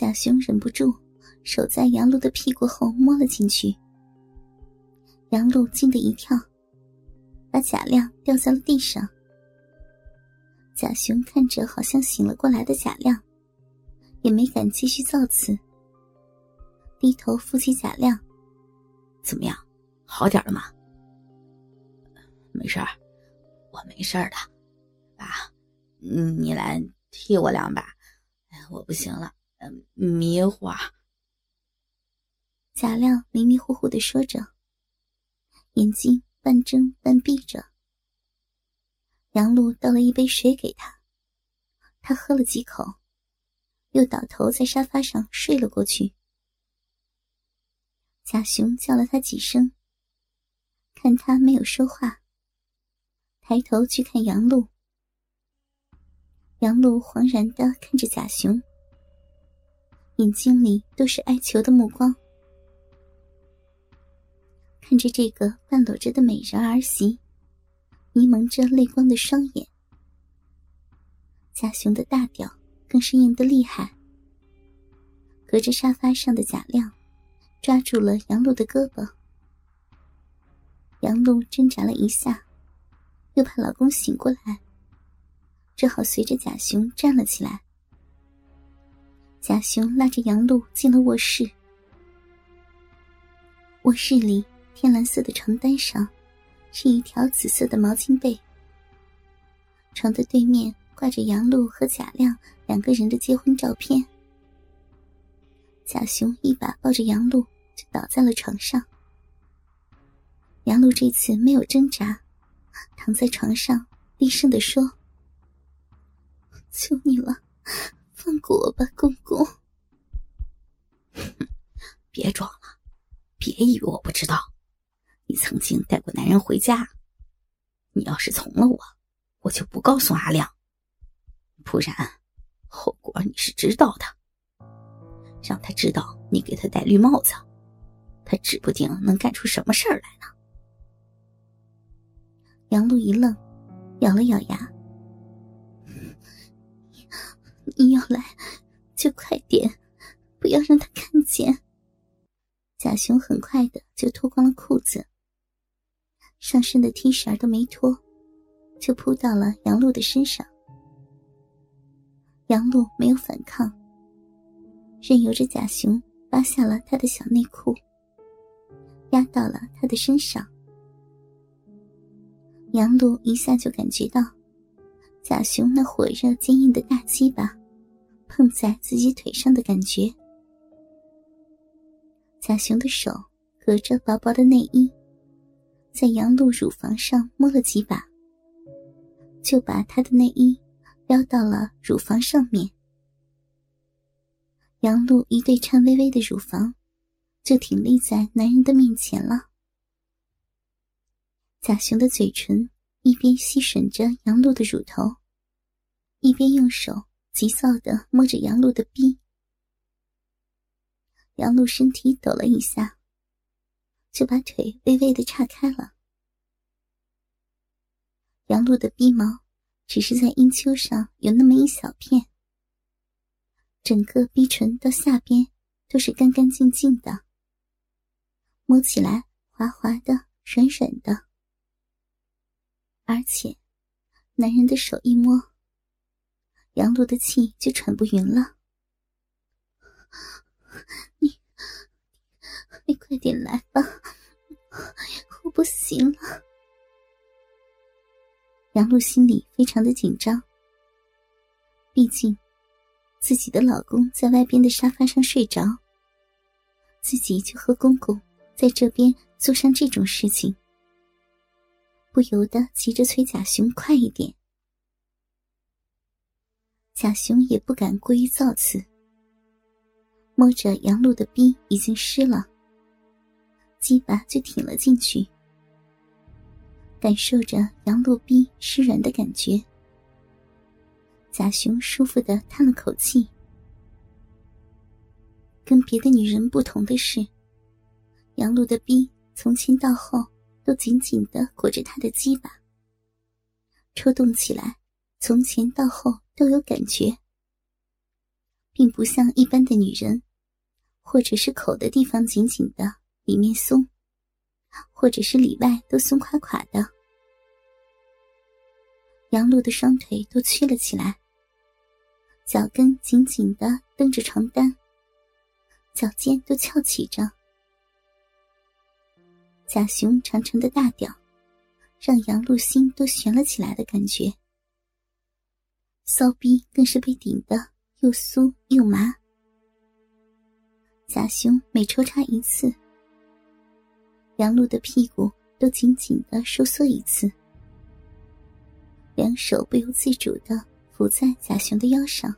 [0.00, 0.96] 贾雄忍不住
[1.44, 3.76] 手在杨璐的屁股后摸了进去，
[5.28, 6.34] 杨璐惊得一跳，
[7.50, 9.06] 把贾亮掉在了地上。
[10.74, 13.14] 贾雄看着好像醒了过来的贾亮，
[14.22, 15.54] 也没敢继续造次，
[16.98, 18.18] 低头扶起贾亮
[19.22, 19.54] ：“怎么样，
[20.06, 20.62] 好点了吗
[22.52, 22.88] ？”“没事儿，
[23.70, 24.36] 我没事的。
[25.14, 25.26] 爸，
[25.98, 27.84] 你来替我两把，
[28.70, 29.30] 我不行了。”
[29.94, 30.68] 迷糊。
[32.72, 34.54] 贾亮迷迷糊糊的说着，
[35.74, 37.66] 眼睛半睁半闭着。
[39.32, 41.00] 杨璐倒了一杯水给他，
[42.00, 42.84] 他喝了几口，
[43.90, 46.14] 又倒头在沙发上睡了过去。
[48.24, 49.72] 贾雄叫了他几声，
[50.94, 52.22] 看他没有说话，
[53.40, 54.68] 抬头去看杨璐。
[56.60, 58.62] 杨璐惶然的看着贾雄。
[60.20, 62.14] 眼睛里都是哀求的目光，
[64.82, 67.18] 看着这个半裸着的美人儿媳，
[68.12, 69.66] 迷蒙着泪光的双眼。
[71.54, 72.52] 贾雄的大屌
[72.86, 73.96] 更是硬得厉害。
[75.46, 76.92] 隔着沙发上的贾亮，
[77.62, 79.08] 抓住了杨璐的胳膊。
[81.00, 82.44] 杨璐挣扎了一下，
[83.34, 84.60] 又怕老公醒过来，
[85.76, 87.62] 只好随着贾雄站了起来。
[89.40, 91.50] 贾雄拉着杨璐进了卧室。
[93.82, 96.06] 卧室里天蓝色的床单上，
[96.72, 98.38] 是一条紫色的毛巾被。
[99.94, 104.04] 床的对面挂着杨璐和贾亮两个人的结婚照片。
[105.86, 107.42] 贾雄一把抱着杨璐，
[107.74, 108.80] 就倒在了床上。
[110.64, 112.20] 杨璐这次没有挣扎，
[112.94, 113.86] 躺在床上
[114.18, 114.92] 低声的说
[116.70, 117.38] ：“求你了。”
[118.22, 119.46] 放过我吧，公公！
[122.10, 122.78] 别装了，
[123.38, 124.38] 别以为我不知道，
[125.26, 126.86] 你曾经带过男人回家。
[127.92, 128.78] 你要是从了我，
[129.40, 130.46] 我就不告诉阿亮，
[131.64, 131.96] 不然
[132.68, 134.04] 后果你是知道的。
[135.42, 137.32] 让他知道你给他戴绿帽子，
[138.24, 140.26] 他指不定能干出什么事儿来呢。
[142.68, 143.34] 杨璐一愣，
[144.00, 144.70] 咬了咬牙。
[147.76, 148.24] 你要来，
[148.96, 149.70] 就快点，
[150.38, 151.58] 不要让他看见。
[152.78, 155.04] 贾雄很快的就脱光了裤子，
[156.38, 157.96] 上身的 T 恤都没脱，
[158.80, 160.46] 就扑到了杨璐的身上。
[162.46, 163.70] 杨璐没有反抗，
[165.02, 167.74] 任由着贾雄扒下了他的小内裤，
[169.10, 170.46] 压到了他的身上。
[172.72, 174.22] 杨璐一下就感觉到
[175.22, 177.54] 贾雄那火热坚硬的大鸡巴。
[178.30, 180.02] 碰在自己腿上的感觉，
[182.40, 183.10] 贾雄的手
[183.58, 184.88] 隔着薄薄的内衣，
[185.92, 188.00] 在杨璐乳房上摸了几把，
[189.42, 190.56] 就把她的内衣
[191.08, 192.70] 撩到了乳房上面。
[194.80, 196.72] 杨璐一对颤巍巍的乳房，
[197.42, 199.48] 就挺立在男人的面前了。
[201.60, 202.70] 贾雄的嘴唇
[203.02, 205.16] 一边吸吮着杨璐的乳头，
[206.20, 207.09] 一边用手。
[207.32, 209.18] 急躁的摸着杨璐的逼，
[211.36, 212.98] 杨璐身体抖了一下，
[214.12, 215.94] 就把腿微微的岔开了。
[218.46, 219.24] 杨璐的逼毛
[219.86, 222.26] 只是在阴丘上有那么一小片，
[223.84, 225.46] 整个逼唇到下边
[225.88, 227.24] 都是干干净净的，
[228.66, 231.26] 摸起来滑滑的、软软的，
[233.04, 233.56] 而且
[234.34, 235.49] 男人的手一摸。
[236.74, 238.54] 杨璐的气就喘不匀了，
[241.18, 241.36] 你，
[242.86, 243.82] 你快点来吧，
[245.42, 246.42] 我不行了。
[248.74, 250.40] 杨璐心里非常的紧张，
[251.92, 252.38] 毕竟
[253.18, 255.62] 自己的老公在外边的沙发上睡着，
[257.02, 258.18] 自己就和公公
[258.54, 260.54] 在这边做上这种事情，
[262.12, 264.32] 不由得急着催贾雄快一点。
[266.94, 268.82] 贾雄也不敢过于造次，
[270.34, 272.44] 摸着杨璐的逼已经湿了，
[273.78, 275.26] 鸡巴就挺了进去，
[277.00, 279.58] 感受着杨璐逼湿软的感觉，
[281.30, 283.26] 贾雄舒服的叹了口气。
[285.64, 287.26] 跟别的女人不同的是，
[288.34, 290.18] 杨璐的逼从前到后
[290.64, 292.50] 都紧紧的裹着他的鸡巴，
[293.94, 294.76] 抽动起来，
[295.20, 296.18] 从前到后。
[296.36, 297.14] 都有感觉，
[298.72, 300.22] 并不像一般的女人，
[301.02, 302.94] 或者是口的地方紧紧的，
[303.24, 303.86] 里面松，
[304.90, 306.82] 或者是里外都松垮垮的。
[309.32, 311.20] 杨璐的双腿都曲了起来，
[312.46, 313.68] 脚跟紧紧的
[313.98, 314.74] 蹬着床单，
[315.92, 317.30] 脚尖都翘起着。
[319.66, 321.14] 贾雄长长的大屌，
[322.00, 324.32] 让杨璐心都悬了起来的感觉。
[326.12, 327.56] 骚逼更是被顶得
[328.00, 329.14] 又酥又麻。
[331.06, 332.74] 贾雄每抽插一次，
[334.38, 337.30] 杨璐的屁股都紧紧的收缩一次，
[339.14, 340.60] 两手不由自主的
[340.90, 342.34] 扶在贾雄的腰上，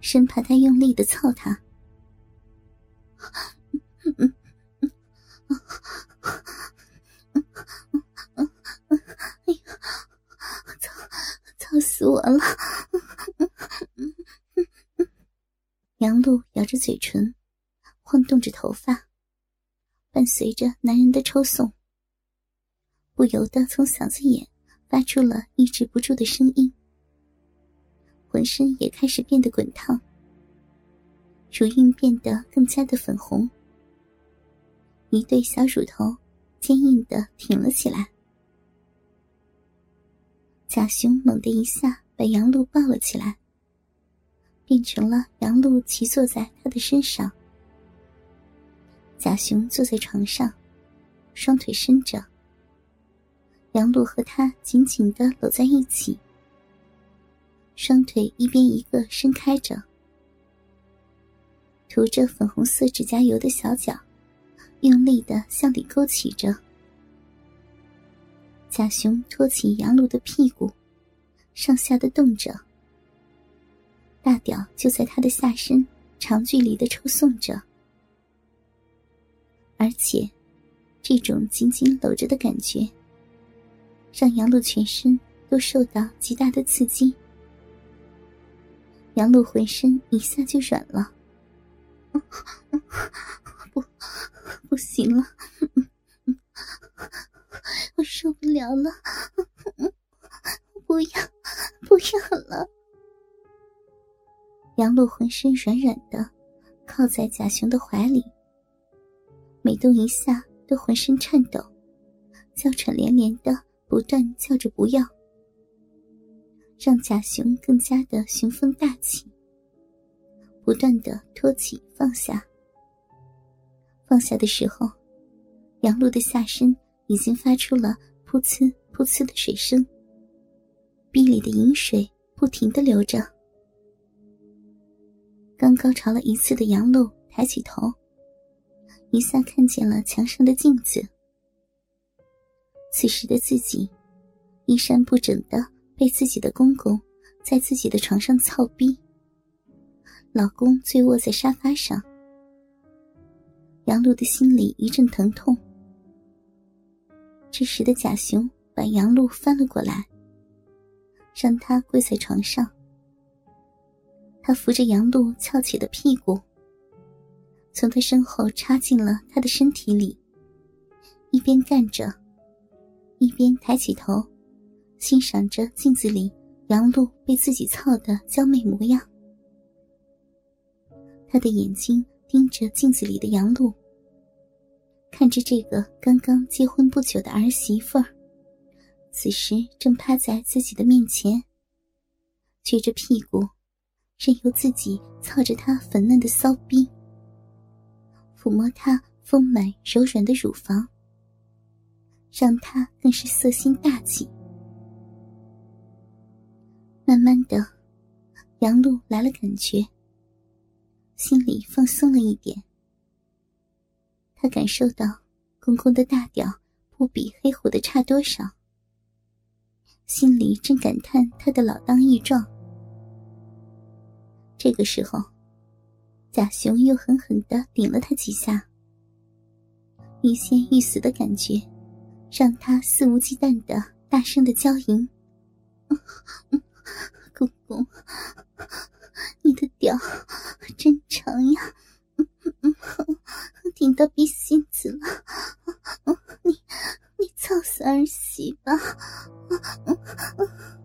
[0.00, 1.56] 生怕他用力的操他。
[12.00, 12.38] 死我了！
[15.98, 17.34] 杨璐咬着嘴唇，
[18.00, 19.06] 晃动着头发，
[20.10, 21.74] 伴随着男人的抽送，
[23.12, 24.48] 不由得从嗓子眼
[24.88, 26.72] 发出了抑制不住的声音，
[28.26, 30.00] 浑身也开始变得滚烫，
[31.52, 33.50] 乳晕变得更加的粉红，
[35.10, 36.16] 一对小乳头
[36.60, 38.10] 坚硬的挺了起来。
[40.70, 43.36] 贾雄猛地一下把杨露抱了起来，
[44.64, 47.28] 变成了杨露骑坐在他的身上。
[49.18, 50.52] 贾雄坐在床上，
[51.34, 52.24] 双腿伸着，
[53.72, 56.16] 杨露和他紧紧的搂在一起，
[57.74, 59.82] 双腿一边一个伸开着，
[61.88, 63.98] 涂着粉红色指甲油的小脚，
[64.82, 66.56] 用力的向里勾起着。
[68.70, 70.70] 贾雄托起杨璐的屁股，
[71.54, 72.54] 上下的动着，
[74.22, 75.84] 大屌就在他的下身
[76.20, 77.60] 长距离的抽送着，
[79.76, 80.30] 而且
[81.02, 82.88] 这种紧紧搂着的感觉，
[84.14, 85.18] 让杨璐全身
[85.48, 87.12] 都受到极大的刺激，
[89.14, 91.12] 杨璐浑身一下就软了，
[93.72, 93.82] 不，
[94.70, 95.26] 不行了。
[98.22, 98.90] 受不了了，
[100.86, 101.08] 不要，
[101.88, 102.68] 不要了！
[104.76, 106.30] 杨璐浑身软软的，
[106.86, 108.22] 靠在贾雄的怀里，
[109.62, 111.60] 每动一下都浑身颤抖，
[112.54, 113.58] 娇喘连连的，
[113.88, 115.02] 不断叫着“不要”，
[116.78, 119.26] 让贾雄更加的雄风大起，
[120.62, 122.44] 不断的托起放下，
[124.06, 124.86] 放下的时候，
[125.80, 126.76] 杨璐的下身。
[127.06, 127.96] 已经发出了
[128.30, 129.84] 噗呲噗呲的水声，
[131.10, 133.18] 壁里的饮水不停的流着。
[135.58, 137.92] 刚高潮了一次的杨露抬起头，
[139.10, 141.04] 一下看见了墙上的镜子。
[142.92, 143.90] 此时的自己，
[144.66, 145.66] 衣衫不整的
[145.96, 147.00] 被自己的公公
[147.42, 148.96] 在自己的床上操逼，
[150.30, 152.00] 老公醉卧在沙发上。
[153.86, 155.58] 杨璐的心里一阵疼痛。
[157.50, 160.06] 这时的贾雄把杨璐翻了过来，
[161.34, 162.68] 让她跪在床上。
[164.42, 166.40] 他扶着杨璐翘起的屁股，
[167.72, 170.18] 从他身后插进了他的身体里，
[171.30, 172.12] 一边干着，
[173.18, 174.24] 一边抬起头，
[174.98, 176.32] 欣赏着镜子里
[176.68, 179.00] 杨璐被自己操的娇媚模样。
[181.28, 183.72] 他的眼睛盯着镜子里的杨璐。
[185.10, 188.04] 看着这个刚刚结婚不久的儿媳妇儿，
[189.12, 191.42] 此时正趴在自己的面前，
[192.64, 193.40] 撅着屁股，
[194.18, 196.88] 任由自己操着她粉嫩的骚逼，
[198.38, 200.88] 抚摸她丰满柔软的乳房，
[202.32, 204.26] 让她更是色心大起。
[207.04, 207.66] 慢慢的，
[208.60, 209.84] 杨璐来了感觉，
[211.16, 212.56] 心里放松了一点。
[214.40, 215.04] 他感受到
[215.60, 216.50] 公公的大屌
[216.88, 218.42] 不比黑虎的差多少，
[220.06, 222.42] 心里正感叹他的老当益壮。
[224.56, 225.22] 这个时候，
[226.32, 228.66] 贾雄又狠狠的顶了他几下，
[230.22, 231.60] 欲仙欲死的感觉，
[232.32, 235.06] 让他肆无忌惮的大声的娇吟
[237.36, 237.86] ：“公公，
[239.42, 239.94] 你的屌
[240.78, 241.60] 真长呀！”
[243.70, 244.98] 听到笔芯子了。
[246.42, 246.52] 你
[247.18, 249.92] 你操死儿媳吧啊啊
[250.38, 250.79] 啊